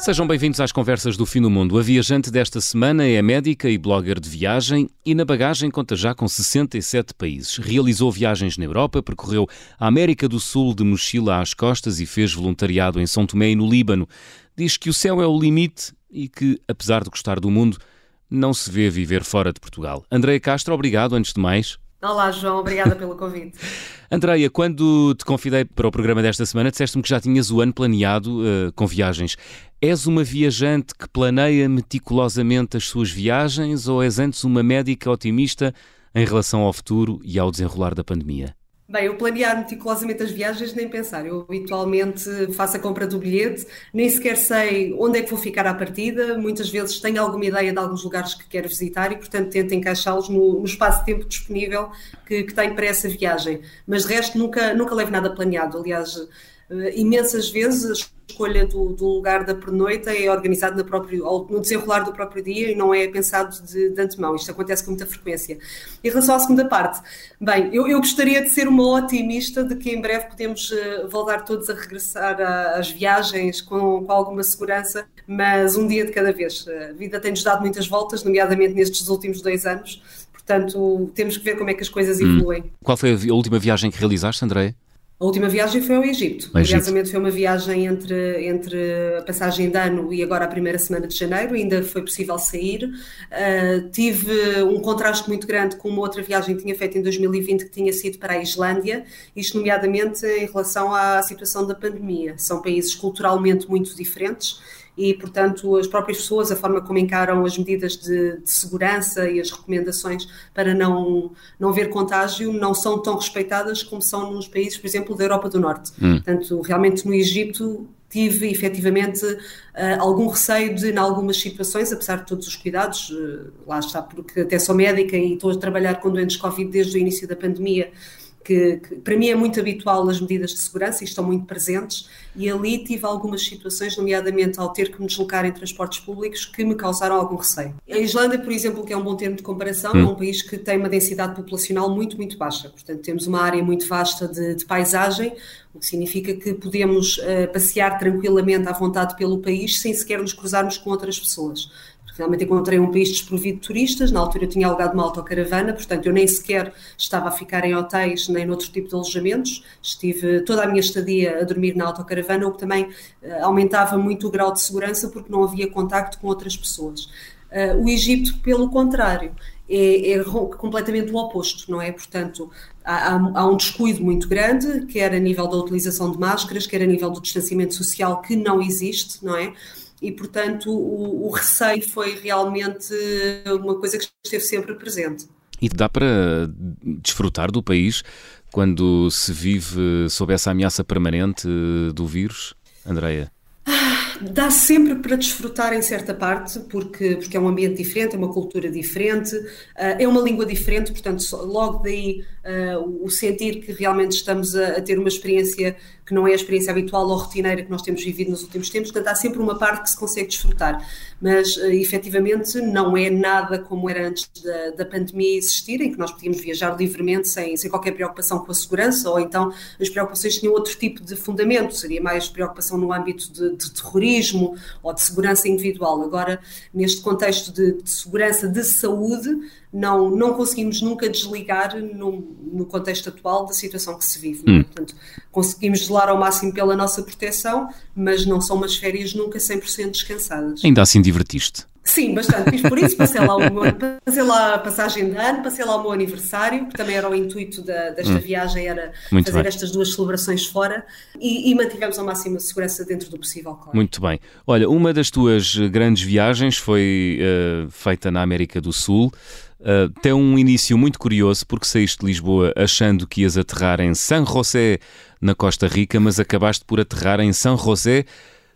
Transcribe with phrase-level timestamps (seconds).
[0.00, 1.78] Sejam bem-vindos às conversas do Fim do Mundo.
[1.78, 6.14] A viajante desta semana é médica e blogger de viagem e na bagagem conta já
[6.14, 7.58] com 67 países.
[7.58, 9.46] Realizou viagens na Europa, percorreu
[9.78, 13.54] a América do Sul de mochila às costas e fez voluntariado em São Tomé e
[13.54, 14.08] no Líbano.
[14.56, 17.76] Diz que o céu é o limite e que, apesar de gostar do mundo,
[18.30, 20.02] não se vê viver fora de Portugal.
[20.10, 21.78] Andréia Castro, obrigado antes de mais.
[22.02, 23.58] Olá, João, obrigada pelo convite.
[24.10, 27.74] Andreia, quando te convidei para o programa desta semana, disseste-me que já tinhas o ano
[27.74, 29.36] planeado uh, com viagens.
[29.82, 35.74] És uma viajante que planeia meticulosamente as suas viagens ou és antes uma médica otimista
[36.14, 38.59] em relação ao futuro e ao desenrolar da pandemia?
[38.90, 41.24] Bem, eu planear meticulosamente as viagens nem pensar.
[41.24, 45.64] Eu habitualmente faço a compra do bilhete, nem sequer sei onde é que vou ficar
[45.64, 46.36] à partida.
[46.36, 50.28] Muitas vezes tenho alguma ideia de alguns lugares que quero visitar e, portanto, tento encaixá-los
[50.28, 51.92] no, no espaço de tempo disponível
[52.26, 53.60] que, que tenho para essa viagem.
[53.86, 55.78] Mas de resto, nunca, nunca levo nada planeado.
[55.78, 56.16] Aliás,
[56.68, 62.00] eh, imensas vezes escolha do, do, lugar da pernoita é organizado no, próprio, no desenrolar
[62.00, 64.34] do próprio dia e não é pensado de, de, antemão.
[64.34, 65.58] Isto acontece com muita frequência.
[66.02, 67.00] Em relação à segunda parte,
[67.40, 71.44] bem, eu, eu gostaria de ser uma otimista de que em breve podemos uh, voltar
[71.44, 72.40] todos a regressar
[72.76, 76.66] às viagens com, com, alguma segurança, mas um dia de cada vez.
[76.68, 80.02] A vida tem-nos dado muitas voltas, nomeadamente nestes últimos dois anos.
[80.32, 82.36] Portanto, temos que ver como é que as coisas hum.
[82.36, 82.72] evoluem.
[82.82, 84.74] Qual foi a última viagem que realizaste, André?
[85.20, 86.50] A última viagem foi ao Egito.
[86.50, 88.78] Curiosamente, foi uma viagem entre, entre
[89.18, 92.86] a passagem de ano e agora a primeira semana de janeiro, ainda foi possível sair.
[92.86, 97.66] Uh, tive um contraste muito grande com uma outra viagem que tinha feito em 2020,
[97.66, 99.04] que tinha sido para a Islândia,
[99.36, 102.38] isto, nomeadamente, em relação à situação da pandemia.
[102.38, 104.58] São países culturalmente muito diferentes
[105.00, 109.40] e, portanto, as próprias pessoas, a forma como encaram as medidas de, de, segurança e
[109.40, 114.76] as recomendações para não, não haver contágio não são tão respeitadas como são nos países,
[114.76, 115.92] por exemplo, da Europa do Norte.
[116.02, 116.16] Hum.
[116.16, 119.38] Portanto, realmente no Egito tive efetivamente uh,
[120.00, 124.40] algum receio de, em algumas situações, apesar de todos os cuidados, uh, lá está, porque
[124.40, 127.90] até sou médica e estou a trabalhar com doentes Covid desde o início da pandemia,
[128.44, 132.08] que, que, para mim é muito habitual as medidas de segurança e estão muito presentes,
[132.34, 136.64] e ali tive algumas situações, nomeadamente ao ter que me deslocar em transportes públicos, que
[136.64, 137.74] me causaram algum receio.
[137.90, 140.00] A Islândia, por exemplo, que é um bom termo de comparação, hum.
[140.00, 143.62] é um país que tem uma densidade populacional muito, muito baixa, portanto temos uma área
[143.62, 145.34] muito vasta de, de paisagem,
[145.72, 150.32] o que significa que podemos uh, passear tranquilamente à vontade pelo país sem sequer nos
[150.32, 151.70] cruzarmos com outras pessoas
[152.20, 156.04] Realmente encontrei um país desprovido de turistas, na altura eu tinha alugado uma autocaravana, portanto
[156.04, 160.62] eu nem sequer estava a ficar em hotéis nem noutro tipo de alojamentos, estive toda
[160.62, 164.52] a minha estadia a dormir na autocaravana, o que também uh, aumentava muito o grau
[164.52, 167.04] de segurança porque não havia contacto com outras pessoas.
[167.50, 169.32] Uh, o Egito, pelo contrário,
[169.66, 170.24] é, é,
[170.58, 171.90] completamente o oposto, não é?
[171.90, 172.50] Portanto,
[172.84, 176.86] há, há, um descuido muito grande, quer a nível da utilização de máscaras, quer a
[176.86, 179.54] nível do distanciamento social, que não existe, não é?
[180.00, 182.94] E, portanto, o, o, receio foi realmente
[183.46, 185.28] uma coisa que esteve sempre presente.
[185.60, 186.50] E dá para
[187.02, 188.02] desfrutar do país
[188.50, 191.46] quando se vive sob essa ameaça permanente
[191.94, 193.30] do vírus, Andreia?
[194.20, 198.30] Dá sempre para desfrutar em certa parte, porque, porque é um ambiente diferente, é uma
[198.30, 204.12] cultura diferente, uh, é uma língua diferente, portanto, logo daí uh, o sentir que realmente
[204.12, 207.70] estamos a, a, ter uma experiência que não é a experiência habitual ou rotineira que
[207.70, 210.86] nós temos vivido nos últimos tempos, portanto, há sempre uma parte que se consegue desfrutar,
[211.18, 215.98] mas uh, efetivamente não é nada como era antes da, da pandemia existir, em que
[215.98, 219.50] nós podíamos viajar livremente sem, sem qualquer preocupação com a segurança, ou então
[219.80, 224.09] as preocupações tinham outro tipo de fundamento, seria mais preocupação no âmbito de, de terrorismo
[224.82, 226.02] ou de segurança individual.
[226.02, 226.40] Agora,
[226.72, 229.30] neste contexto de, de segurança de saúde,
[229.72, 234.42] não, não conseguimos nunca desligar no, no contexto atual da situação que se vive.
[234.46, 234.50] É?
[234.50, 234.62] Hum.
[234.64, 234.94] Portanto,
[235.30, 240.64] conseguimos zelar ao máximo pela nossa proteção, mas não são umas férias nunca 100% descansadas.
[240.64, 241.70] Ainda assim divertiste?
[241.82, 242.50] Sim, bastante.
[242.50, 243.62] Fiz por isso, passei lá, o meu,
[244.04, 247.14] passei lá a passagem de ano, passei lá o meu aniversário, que também era o
[247.14, 248.18] intuito da, desta hum.
[248.18, 249.48] viagem, era Muito fazer bem.
[249.48, 250.84] estas duas celebrações fora
[251.18, 253.74] e, e, mantivemos ao máximo a segurança dentro do possível, claro.
[253.74, 254.20] Muito bem.
[254.46, 259.10] Olha, uma das tuas grandes viagens foi uh, feita na América do Sul.
[259.60, 263.94] Uh, tem um início muito curioso porque saíste de Lisboa achando que ias aterrar em
[263.94, 264.78] San José,
[265.20, 268.06] na Costa Rica, mas acabaste por aterrar em San José,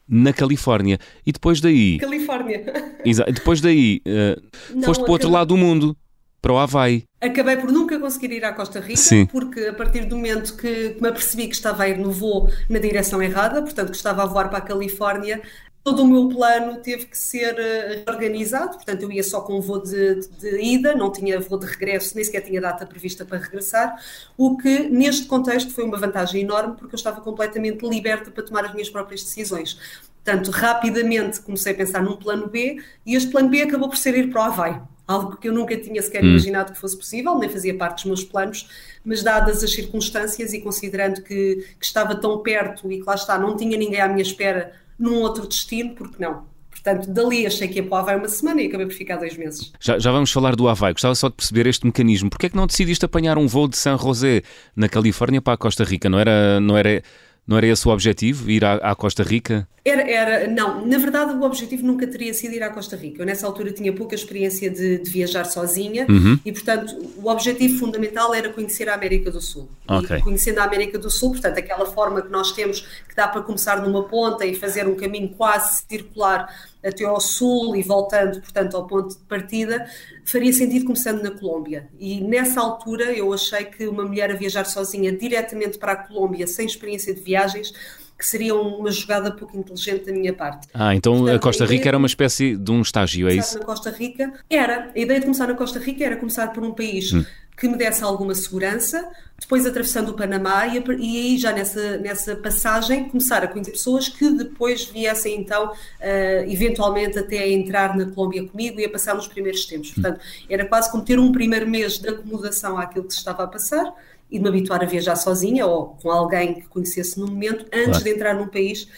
[0.08, 0.98] na Califórnia.
[1.26, 1.98] E depois daí.
[1.98, 2.64] Califórnia.
[3.32, 4.42] Depois daí, uh,
[4.74, 5.94] Não, foste para o outro lado do mundo,
[6.40, 7.04] para o Havaí.
[7.20, 9.26] Acabei por nunca conseguir ir à Costa Rica, Sim.
[9.26, 12.78] porque a partir do momento que me apercebi que estava a ir no voo na
[12.78, 15.40] direção errada, portanto que estava a voar para a Califórnia,
[15.84, 19.60] todo o meu plano teve que ser eh, organizado, portanto eu ia só com um
[19.60, 23.22] voo de, de, de, ida, não tinha voo de regresso, nem sequer tinha data prevista
[23.22, 23.94] para regressar,
[24.34, 28.64] o que neste contexto foi uma vantagem enorme porque eu estava completamente liberta para tomar
[28.64, 29.78] as minhas próprias decisões.
[30.24, 34.16] Portanto, rapidamente comecei a pensar num plano B e este plano B acabou por ser
[34.16, 36.28] ir para o Havaí algo que eu nunca tinha sequer hum.
[36.28, 38.68] imaginado que fosse possível, nem fazia parte dos meus planos,
[39.04, 43.38] mas dadas as circunstâncias e considerando que, que, estava tão perto e que lá está,
[43.38, 46.44] não tinha ninguém à minha espera num outro destino, porque não?
[46.70, 49.36] Portanto, dali achei que ia para o Havaí uma semana e acabei por ficar dois
[49.38, 49.72] meses.
[49.80, 50.92] Já, já vamos falar do Havaí.
[50.92, 52.28] Gostava só de perceber este mecanismo.
[52.28, 54.42] Porquê é que não decidiste apanhar um voo de San José,
[54.76, 56.10] na Califórnia, para a Costa Rica?
[56.10, 57.02] Não era, não era,
[57.46, 59.68] não era esse o objetivo, ir à, à Costa Rica?
[59.84, 63.20] Era, era, não, na verdade o objetivo nunca teria sido ir à Costa Rica.
[63.20, 66.38] Eu nessa altura tinha pouca experiência de, de viajar sozinha uhum.
[66.42, 69.68] e, portanto, o objetivo fundamental era conhecer a América do Sul.
[69.86, 70.16] Okay.
[70.16, 73.42] E conhecendo a América do Sul, portanto, aquela forma que nós temos que dá para
[73.42, 76.48] começar numa ponta e fazer um caminho quase circular
[76.84, 79.86] até ao sul e voltando, portanto, ao ponto de partida,
[80.24, 81.88] faria sentido começando na Colômbia.
[81.98, 86.46] E nessa altura eu achei que uma mulher a viajar sozinha diretamente para a Colômbia,
[86.46, 87.72] sem experiência de viagens,
[88.16, 90.68] que seria uma jogada pouco inteligente da minha parte.
[90.72, 93.58] Ah, então Portanto, a Costa Rica a era uma espécie de um estágio, é isso?
[93.58, 94.92] Na Costa Rica era.
[94.94, 97.24] A ideia de começar na Costa Rica era começar por um país hum.
[97.56, 99.08] Que me desse alguma segurança,
[99.38, 104.08] depois atravessando o Panamá e, e aí já nessa, nessa passagem começar a conhecer pessoas
[104.08, 109.14] que depois viessem então uh, eventualmente até a entrar na Colômbia comigo e a passar
[109.14, 109.90] nos primeiros tempos.
[109.90, 109.94] Hum.
[109.94, 113.46] Portanto, era quase como ter um primeiro mês de acomodação àquilo que se estava a
[113.46, 113.94] passar
[114.30, 117.84] e de me habituar a viajar sozinha ou com alguém que conhecesse no momento antes
[117.84, 118.04] claro.
[118.04, 118.88] de entrar num país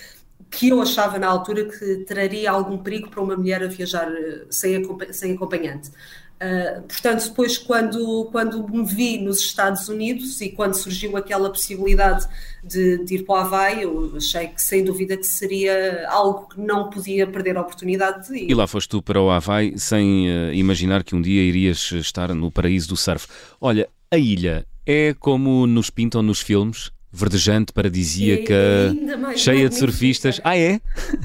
[0.51, 4.45] que eu achava na altura que traria algum perigo para uma mulher a viajar eh,
[4.49, 4.83] sem,
[5.13, 5.91] sem acompanhante.
[6.37, 12.27] Uh, portanto, depois, quando, quando me vi nos Estados Unidos e quando surgiu aquela possibilidade
[12.63, 16.61] de, de, ir para o Havaí, eu achei que, sem dúvida, que seria algo que
[16.61, 18.51] não podia perder a oportunidade de ir.
[18.51, 22.35] E lá foste tu para o Havaí sem uh, imaginar que um dia irias estar
[22.35, 23.27] no paraíso do surf.
[23.59, 30.39] Olha, a ilha é como nos pintam nos filmes, verdejante, paradisíaca, é cheia de surfistas.
[30.45, 30.81] Ah, é?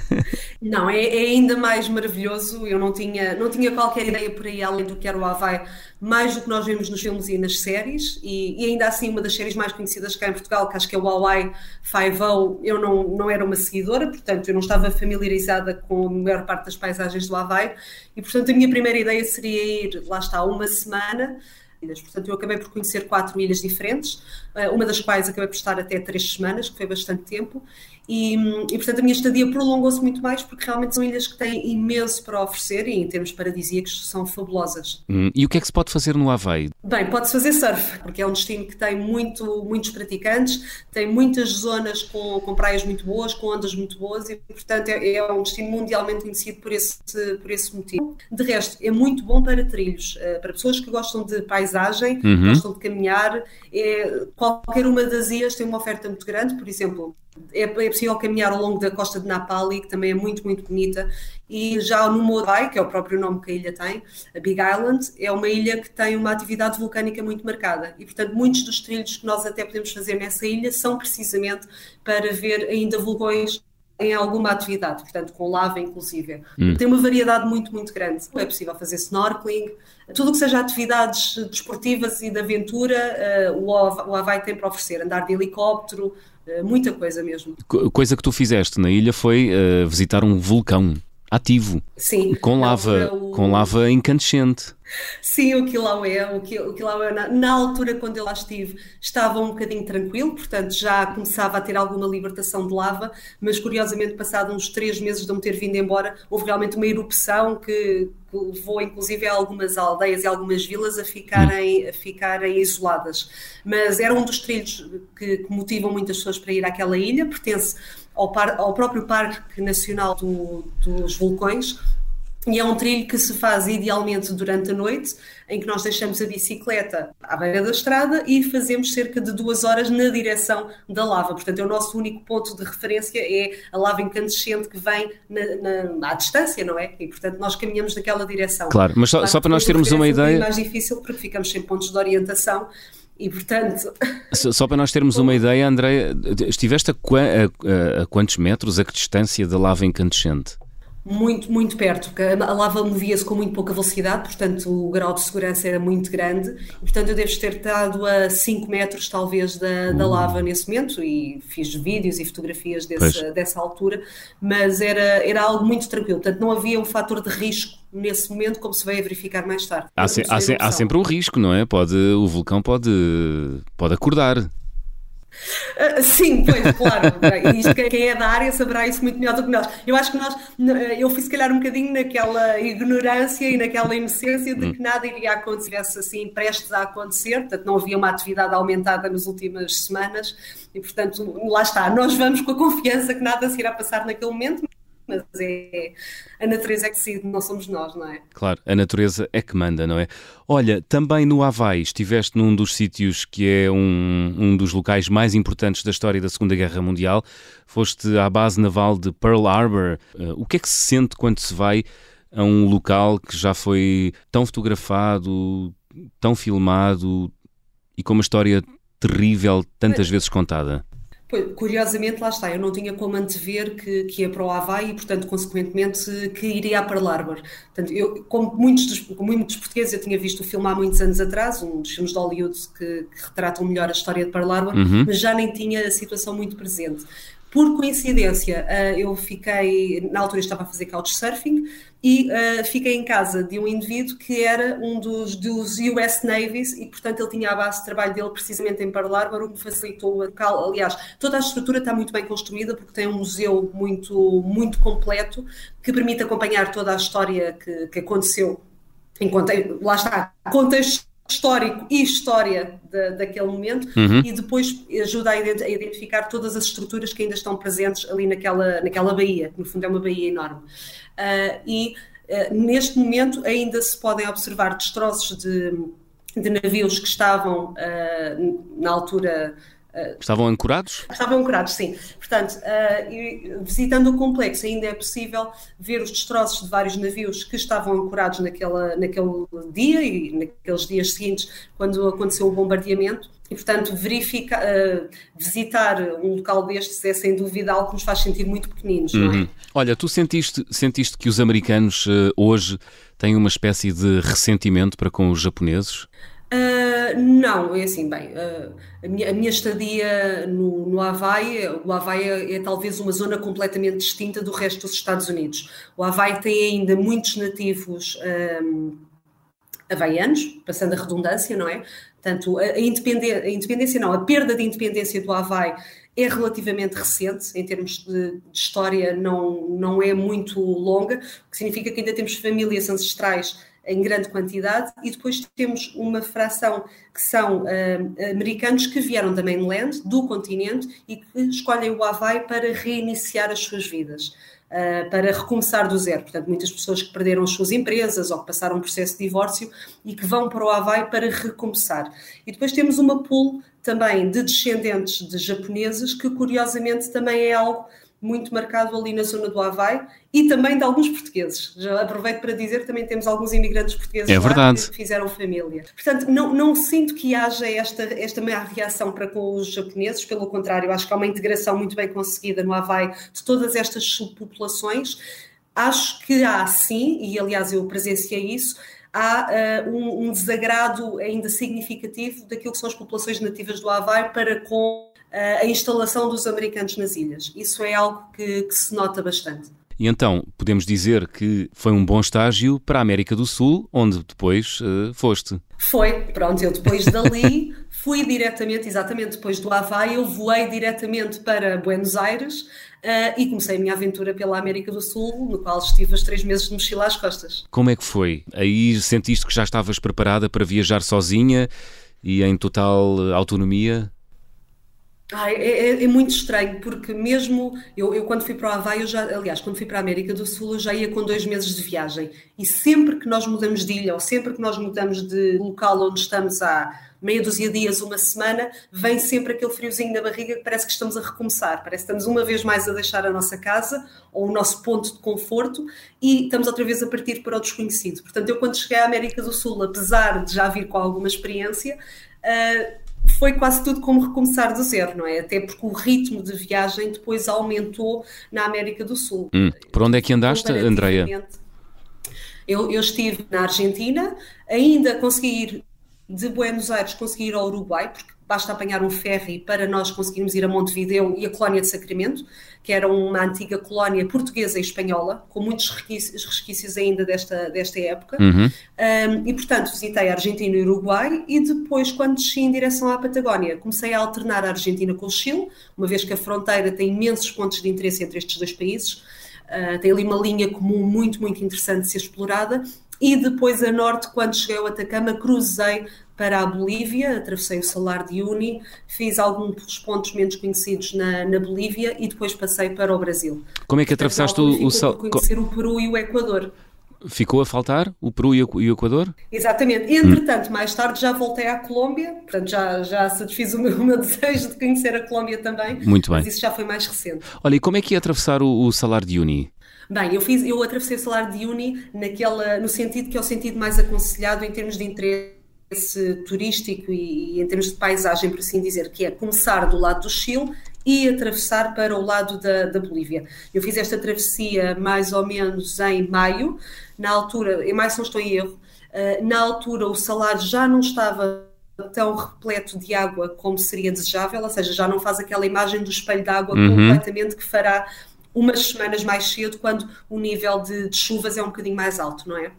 [0.61, 2.67] Não, é, é, ainda mais maravilhoso.
[2.67, 5.61] Eu não tinha, não tinha qualquer ideia por aí além do que era o Havaí,
[5.99, 8.19] mais do que nós vemos nos filmes e nas séries.
[8.21, 10.95] E, e ainda assim, uma das séries mais conhecidas cá em Portugal, que acho que
[10.95, 11.51] é o Hawaii
[11.81, 16.45] Five-O, eu não, não era uma seguidora, portanto, eu não estava familiarizada com a maior
[16.45, 17.71] parte das paisagens do Havaí.
[18.15, 21.39] E, portanto, a minha primeira ideia seria ir, lá está, uma semana
[21.81, 22.01] ilhas.
[22.01, 24.21] Portanto, eu acabei por conhecer quatro ilhas diferentes,
[24.55, 27.63] eh, uma das quais acabei por estar até três semanas, que foi bastante tempo,
[28.13, 28.35] e,
[28.69, 32.21] e, portanto a minha estadia prolongou-se muito mais porque realmente são ilhas que têm imenso
[32.25, 35.01] para oferecer e em termos paradisíacos são fabulosas.
[35.07, 36.69] Hum, e o que é que se pode fazer no Havaí?
[36.83, 41.51] Bem, pode-se fazer surf, porque é um destino que tem muito, muitos praticantes, tem muitas
[41.51, 45.43] zonas com, com praias muito boas, com ondas muito boas e portanto é, é, um
[45.43, 46.99] destino mundialmente conhecido por esse,
[47.41, 48.17] por esse motivo.
[48.29, 52.49] De resto, é muito bom para trilhos, eh, para pessoas que gostam de paisagem, uhum.
[52.49, 53.41] gostam de caminhar,
[53.73, 57.15] é, qualquer uma das ilhas tem uma oferta muito grande, por exemplo,
[57.53, 60.63] é, é possível caminhar ao longo da costa de Napali, que também é muito, muito
[60.63, 61.09] bonita,
[61.49, 64.03] e já no Morai, que é o próprio nome que a ilha tem,
[64.35, 67.95] a Big Island, é uma ilha que tem uma atividade vulcânica muito marcada.
[67.97, 71.67] E, portanto, muitos dos trilhos que nós até podemos fazer nessa ilha são precisamente
[72.03, 73.63] para ver ainda vulcões
[74.01, 76.41] em alguma atividade, portanto, com lava inclusive.
[76.57, 76.73] Hum.
[76.75, 78.25] Tem uma variedade muito, muito grande.
[78.35, 79.71] É possível fazer snorkeling,
[80.15, 85.01] tudo o que seja atividades desportivas e de aventura, uh, o Havaí tem para oferecer.
[85.03, 86.15] Andar de helicóptero,
[86.63, 87.55] muita coisa mesmo.
[87.67, 90.95] Coisa que tu fizeste na ilha foi uh, visitar um vulcão
[91.31, 91.81] ativo.
[91.95, 92.35] Sim.
[92.35, 93.31] Com lava, o...
[93.31, 94.75] com lava incandescente.
[95.21, 99.47] Sim, o Kilauea, o, o Kilauea na, na, altura quando eu lá estive estava um
[99.47, 104.67] bocadinho tranquilo, portanto já começava a ter alguma libertação de lava, mas curiosamente passado uns
[104.67, 109.27] três meses de me ter vindo embora, houve realmente uma erupção que, que levou inclusive
[109.27, 113.29] a algumas aldeias e algumas vilas a ficarem, a ficarem isoladas.
[113.63, 117.75] Mas era um dos trilhos que, que motivam muitas pessoas para ir àquela ilha, pertence
[118.15, 121.77] ao, par, ao próprio Parque Nacional do, dos Vulcões,
[122.47, 125.15] e é um trilho que se faz idealmente durante a noite,
[125.47, 129.63] em que nós deixamos a bicicleta à beira da estrada e fazemos cerca de duas
[129.63, 131.35] horas na direção da lava.
[131.35, 135.93] Portanto, é o nosso único ponto de referência, é a lava incandescente que vem na,
[135.93, 136.93] na, à distância, não é?
[136.99, 138.69] E, portanto, nós caminhamos naquela direção.
[138.69, 140.37] Claro, mas só, claro, só para nós termos uma ideia...
[140.37, 142.67] É mais difícil porque ficamos sem pontos de orientação
[143.19, 143.93] e portanto.
[144.33, 146.11] Só para nós termos uma ideia, André,
[146.47, 150.57] estiveste a, a, a, quantos metros, a que distância da lava incandescente?
[151.03, 155.21] Muito, muito perto, porque a lava movia-se com muito pouca velocidade, portanto o grau de
[155.21, 159.91] segurança era muito grande, e, portanto eu devo ter estado a 5 metros talvez da,
[159.91, 164.01] da lava nesse momento, e fiz vídeos e fotografias desse, dessa altura,
[164.39, 168.59] mas era, era algo muito tranquilo, portanto não havia um fator de risco nesse momento,
[168.59, 169.89] como se veio a verificar mais tarde.
[169.95, 171.65] Há, se, há, se, há sempre um risco, não é?
[171.65, 172.89] Pode, o vulcão pode,
[173.75, 174.49] pode acordar.
[175.31, 177.19] Uh, sim, pois, claro.
[177.55, 179.67] Isto, quem é da área saberá isso muito melhor do que nós.
[179.87, 180.35] Eu acho que nós,
[180.97, 184.73] eu fui se calhar um bocadinho naquela ignorância e naquela inocência de hum.
[184.73, 189.25] que nada iria acontecer assim prestes a acontecer, portanto não havia uma atividade aumentada nas
[189.25, 190.35] últimas semanas
[190.73, 194.31] e portanto lá está, nós vamos com a confiança que nada se irá passar naquele
[194.31, 194.67] momento,
[195.11, 195.93] mas é
[196.39, 198.21] a natureza é que decide, não somos nós, não é?
[198.33, 200.07] Claro, a natureza é que manda, não é?
[200.47, 205.35] Olha, também no Havaí estiveste num dos sítios que é um, um dos locais mais
[205.35, 207.23] importantes da história da Segunda Guerra Mundial,
[207.67, 209.97] foste à base naval de Pearl Harbor.
[210.15, 211.83] Uh, o que é que se sente quando se vai
[212.31, 215.73] a um local que já foi tão fotografado,
[216.19, 217.31] tão filmado
[217.97, 218.63] e com uma história
[218.99, 220.85] terrível tantas vezes contada?
[221.55, 224.93] Curiosamente, lá está, eu não tinha como antever que, que ia para o Havaí e,
[224.93, 227.41] portanto, consequentemente, que iria a Pearl Harbor.
[227.73, 230.99] Portanto, eu, como muitos, dos, como muitos portugueses, eu tinha visto o filme há muitos
[230.99, 234.51] anos atrás, um dos filmes de Hollywood que, que retratam melhor a história de Pearl
[234.51, 235.05] Harbor, uhum.
[235.07, 237.05] mas já nem tinha a situação muito presente.
[237.51, 241.65] Por coincidência, uh, eu fiquei, na altura estava a fazer couchsurfing
[242.01, 246.71] e uh, fiquei em casa de um indivíduo que era um dos, dos US Navies
[246.77, 249.61] e, portanto, ele tinha a base de trabalho dele precisamente em Pearl Harbor, o que
[249.61, 250.69] facilitou o local.
[250.69, 255.45] Aliás, toda a estrutura está muito bem construída porque tem um museu muito, muito completo
[255.83, 258.61] que permite acompanhar toda a história que, que aconteceu.
[259.19, 264.19] Enquanto, lá está, contexto histórico e história de, daquele momento uhum.
[264.19, 269.13] e depois ajuda a, identificar todas as estruturas que ainda estão presentes ali naquela, naquela
[269.13, 270.59] baía, que no fundo é uma baía enorme.
[270.59, 271.95] Uh, e
[272.29, 275.71] uh, neste momento ainda se podem observar destroços de,
[276.35, 279.55] de navios que estavam uh, na altura
[280.19, 281.05] Estavam ancorados?
[281.11, 281.95] Estavam ancorados, sim.
[282.17, 287.55] Portanto, uh, visitando o complexo, ainda é possível ver os destroços de vários navios que
[287.55, 293.29] estavam ancorados naquela, naquele dia e naqueles dias seguintes, quando aconteceu o bombardeamento.
[293.49, 298.19] E, portanto, verifica, uh, visitar um local destes é sem dúvida algo que nos faz
[298.19, 299.13] sentir muito pequeninos.
[299.13, 299.43] Uhum.
[299.43, 299.47] É?
[299.73, 302.79] Olha, tu sentiste, sentiste que os americanos uh, hoje
[303.17, 306.07] têm uma espécie de ressentimento para com os japoneses?
[306.53, 311.93] Uh, não, é assim, bem, uh, a, minha, a, minha, estadia no, no Havaí, o
[311.93, 315.71] Havaí é, é, talvez uma zona completamente distinta do resto dos Estados Unidos.
[315.95, 318.19] O Havaí tem ainda muitos nativos
[318.61, 318.97] um,
[319.89, 321.83] havaianos, passando a redundância, não é?
[322.21, 325.73] Portanto, a, a, independência, a independência não, a perda de independência do Havaí
[326.17, 331.57] é relativamente recente, em termos de, de, história não, não é muito longa, o que
[331.57, 337.21] significa que ainda temos famílias ancestrais em grande quantidade, e depois temos uma fração que
[337.21, 342.71] são uh, americanos que vieram da mainland, do continente, e que escolhem o Havaí para
[342.73, 344.27] reiniciar as suas vidas,
[344.67, 346.21] uh, para recomeçar do zero.
[346.23, 349.71] Portanto, muitas pessoas que perderam as suas empresas ou que passaram um processo de divórcio
[350.05, 352.11] e que vão para o Havaí para recomeçar.
[352.45, 357.85] E depois temos uma pool também de descendentes de japoneses, que curiosamente também é algo
[358.21, 360.01] muito marcado ali na zona do Havaí
[360.31, 361.73] e também de alguns portugueses.
[361.75, 364.89] Já aproveito para dizer que também temos alguns imigrantes portugueses é verdade.
[364.89, 365.85] que fizeram família.
[365.95, 370.45] Portanto, não, não sinto que haja esta, esta má reação para com os japoneses, pelo
[370.47, 375.17] contrário, acho que há uma integração muito bem conseguida no Havaí de todas estas subpopulações.
[375.75, 378.75] Acho que há sim, e aliás eu presenciei isso,
[379.11, 379.47] há
[379.85, 384.61] uh, um, um desagrado ainda significativo daquilo que são as populações nativas do Havaí para
[384.61, 387.51] com a instalação dos americanos nas ilhas.
[387.55, 389.71] Isso é algo que, que se nota bastante.
[390.01, 394.23] E então, podemos dizer que foi um bom estágio para a América do Sul, onde
[394.23, 395.61] depois uh, foste.
[395.77, 401.77] Foi, pronto, eu depois dali fui diretamente, exatamente depois do Havaí, eu voei diretamente para
[401.77, 406.15] Buenos Aires uh, e comecei a minha aventura pela América do Sul, no qual estive
[406.15, 407.65] os três meses de mochila às costas.
[407.69, 408.43] Como é que foi?
[408.53, 411.69] Aí sentiste que já estavas preparada para viajar sozinha
[412.23, 414.11] e em total autonomia?
[415.31, 419.01] Ai, é, é, é, muito estranho, porque mesmo eu, eu, quando fui para o Havaí,
[419.01, 421.45] eu já, aliás, quando fui para a América do Sul, eu já ia com dois
[421.45, 422.31] meses de viagem.
[422.59, 426.19] E sempre que nós mudamos de ilha, ou sempre que nós mudamos de local onde
[426.19, 430.63] estamos há meia dúzia de dias, uma semana, vem sempre aquele friozinho na barriga que
[430.63, 433.57] parece que estamos a recomeçar, parece que estamos uma vez mais a deixar a nossa
[433.57, 435.85] casa ou o nosso ponto de conforto
[436.19, 438.23] e estamos outra vez a partir para o desconhecido.
[438.23, 441.95] Portanto, eu quando cheguei à América do Sul, apesar de já vir com alguma experiência,
[441.95, 445.39] uh, foi quase tudo como recomeçar do zero, não é?
[445.39, 449.49] Até porque o ritmo de viagem depois aumentou na América do Sul.
[449.53, 449.71] Hum.
[449.91, 451.47] Por onde é que andaste, Andreia?
[452.67, 454.35] Eu, eu, estive na Argentina,
[454.69, 455.83] ainda consegui ir
[456.29, 460.53] de Buenos Aires, consegui ir ao Uruguai, porque basta apanhar um ferry para nós conseguirmos
[460.55, 462.45] ir a Montevideo e a colónia de Sacramento,
[462.83, 467.97] que era uma antiga colónia portuguesa e espanhola, com muitos resquícios, resquícios ainda desta, desta
[468.01, 468.35] época.
[468.41, 468.65] Uhum.
[468.65, 473.09] Um, e, portanto, visitei a Argentina e o Uruguai e depois, quando desci em direção
[473.09, 476.91] à Patagónia, comecei a alternar a Argentina com o Chile, uma vez que a fronteira
[476.91, 479.23] tem imensos pontos de interesse entre estes dois países.
[479.69, 482.83] Uh, tem ali uma linha comum muito, muito interessante de ser explorada
[483.21, 488.25] e depois a norte, quando cheguei ao Atacama, cruzei para a Bolívia, atravessei o Salar
[488.25, 493.19] de Uyuni, fiz alguns pontos menos conhecidos na, na Bolívia e depois passei para o
[493.19, 493.63] Brasil.
[493.85, 495.17] Como é que atravessaste o, o Salar?
[495.17, 496.71] conhecer o Peru e o Equador.
[497.27, 499.31] Ficou a faltar o Peru e o Equador?
[499.51, 500.11] Exatamente.
[500.11, 500.73] Entretanto, hum.
[500.73, 504.69] mais tarde já voltei à Colômbia, portanto já, já satisfiz o meu, o meu, desejo
[504.69, 505.99] de conhecer a Colômbia também.
[506.03, 506.39] Muito bem.
[506.39, 507.45] Mas isso já foi mais recente.
[507.63, 509.71] Olha, e como é que ia atravessar o, o Salar de Uyuni?
[510.11, 513.43] Bem, eu, fiz, eu atravessei o Salar de Uni naquela, no sentido que é o
[513.43, 518.59] sentido mais aconselhado em termos de interesse turístico e, e, em termos de paisagem, por
[518.59, 520.69] assim dizer, que é começar do lado do Chile
[521.05, 523.45] e atravessar para o lado da, da Bolívia.
[523.73, 526.77] Eu fiz esta travessia mais ou menos em maio,
[527.17, 528.77] na altura, em maio se não estou em erro,
[529.13, 531.71] uh, na altura o salário já não estava
[532.13, 536.09] tão repleto de água como seria desejável, ou seja, já não faz aquela imagem do
[536.09, 536.89] espelho de água uhum.
[536.89, 538.07] completamente que fará
[538.53, 542.47] umas semanas mais cedo, quando o nível de, de chuvas é um bocadinho mais alto,
[542.47, 542.71] não é?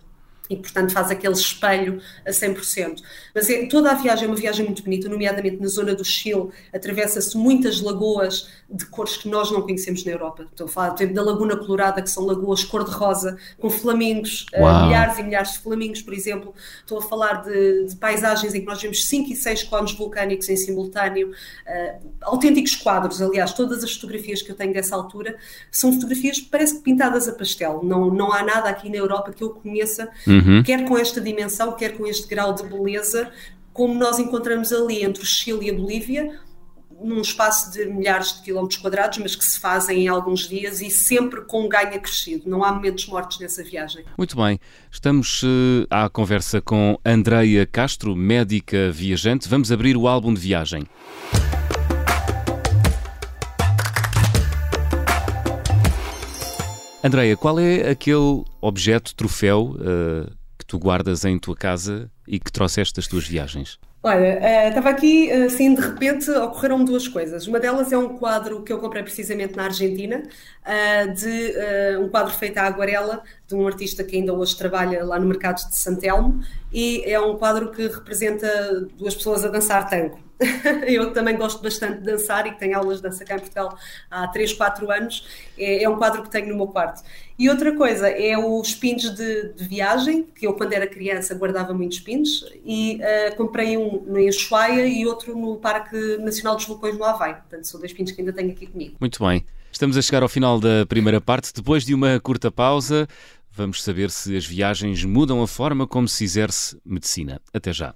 [0.53, 3.03] E, portanto, faz aquele espelho a 100%.
[3.35, 6.51] Mas é, toda a viagem é uma viagem muito bonita, nomeadamente na zona do Chile,
[6.75, 10.47] atravessa-se muitas lagoas de cores que nós não conhecemos na Europa.
[10.51, 15.23] Estou a falar da Laguna Colorada, que são lagoas cor-de-rosa, com flamingos, uh, milhares e
[15.23, 16.55] milhares de flamingos, por exemplo.
[16.81, 20.51] Estou a falar de, de, paisagens em que nós vemos 5 e 6 cones vulcânicos
[20.51, 25.35] em simultâneo, uh, autênticos quadros, aliás, todas as fotografias que eu tenho dessa altura
[25.71, 27.81] são fotografias parece que pintadas a pastel.
[27.83, 30.63] Não, não há nada aqui na Europa que eu conheça uhum uhum.
[30.63, 33.31] quer com esta dimensão, quer com este grau de beleza,
[33.73, 36.39] como nós encontramos ali entre o Chile e a Bolívia,
[37.03, 40.91] num espaço de milhares de quilómetros quadrados, mas que se fazem em alguns dias e
[40.91, 42.49] sempre com um ganho acrescido.
[42.49, 44.05] Não há momentos mortos nessa viagem.
[44.17, 44.61] Muito bem.
[44.91, 49.49] Estamos uh, à conversa com Andreia Castro, médica viajante.
[49.49, 50.87] Vamos abrir o álbum de viagem.
[57.05, 62.53] Andreia, qual é aquele objeto, troféu, uh, que tu guardas em tua casa e que
[62.53, 63.77] trouxeste das tuas viagens?
[64.05, 67.49] Olha, uh, estava aqui, assim, de repente ocorreram duas coisas.
[67.49, 72.33] Uma delas é um quadro que eu comprei precisamente na Argentina, uh, de um quadro
[72.35, 76.41] feito à aguarela, de um artista que ainda hoje trabalha lá no mercado de Santelmo,
[76.73, 78.47] e é um quadro que representa
[78.97, 80.21] duas pessoas a dançar tango.
[80.87, 83.77] eu também gosto bastante de dançar e tenho aulas de dança cá em Portugal
[84.11, 85.27] há 3, 4 anos.
[85.59, 87.03] É, é, um quadro que tenho no meu quarto.
[87.39, 91.75] E outra coisa é os pins de, de viagem, que eu quando era criança guardava
[91.75, 96.97] muitos pins, e uh, comprei um no Ushuaia e outro no Parque Nacional dos Vulcões
[96.97, 97.35] no Havaí.
[97.35, 98.97] Portanto, são dois pins que ainda tenho aqui comigo.
[99.01, 99.45] Muito bem.
[99.73, 101.53] Estamos a chegar ao final da primeira parte.
[101.55, 103.09] Depois de uma curta pausa,
[103.51, 107.41] vamos saber se as viagens mudam a forma como se exerce medicina.
[107.53, 107.95] Até já.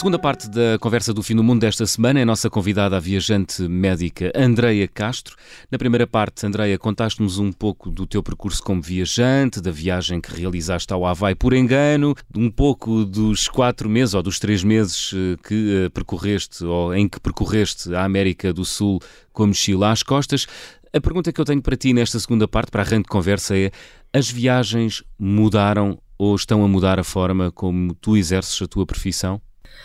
[0.00, 3.00] Segunda parte da conversa do fim do mundo desta semana é a nossa convidada, a
[3.00, 5.36] viajante médica Andreia Castro.
[5.70, 10.34] Na primeira parte, Andreia, contaste-nos um pouco do teu percurso como viajante, da viagem que
[10.34, 15.36] realizaste ao Havaí por engano, um pouco dos quatro meses ou dos três meses eh,
[15.46, 19.00] que eh, percorreste ou em que percorreste a América do Sul
[19.34, 20.46] com a mochila às costas.
[20.94, 23.54] A pergunta que eu tenho para ti nesta segunda parte, para a arranque de conversa,
[23.54, 23.70] é:
[24.14, 29.42] as viagens mudaram ou estão a mudar a forma como tu exerces a tua profissão?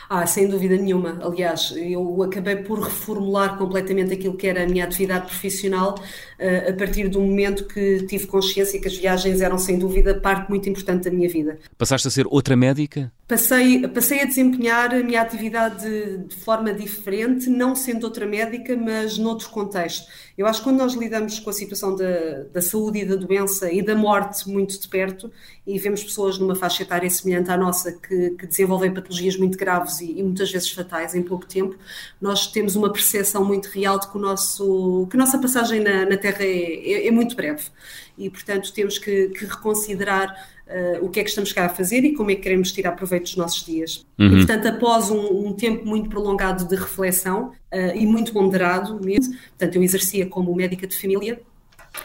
[0.09, 1.19] Ah, sem dúvida nenhuma.
[1.21, 6.73] Aliás, eu acabei por reformular completamente aquilo que era a minha atividade profissional uh, a
[6.73, 11.05] partir do momento que tive consciência que as viagens eram, sem dúvida, parte muito importante
[11.05, 11.57] da minha vida.
[11.77, 13.11] Passaste a ser outra médica?
[13.27, 18.77] Passei, passei a desempenhar a minha atividade de, de forma diferente, não sendo outra médica,
[18.77, 20.07] mas noutro contexto.
[20.37, 23.71] Eu acho que quando nós lidamos com a situação da, da saúde e da doença
[23.71, 25.31] e da morte muito de perto,
[25.65, 30.01] e vemos pessoas numa faixa etária semelhante à nossa que, que desenvolvem patologias muito graves,
[30.01, 31.77] e, e, muitas vezes fatais em pouco tempo,
[32.19, 36.05] nós temos uma percepção muito real de que, o nosso, que a nossa passagem na,
[36.05, 37.63] na Terra é, é, é, muito breve.
[38.17, 40.35] E, portanto, temos que, que reconsiderar
[40.67, 42.93] Uh, o que é que estamos cá a fazer e como é que queremos tirar
[42.93, 44.03] proveito dos nossos dias.
[44.17, 44.29] Uhum.
[44.29, 49.35] E, portanto, após um, um, tempo muito prolongado de reflexão uh, e muito ponderado mesmo,
[49.49, 51.39] portanto, eu exercia como médica de família,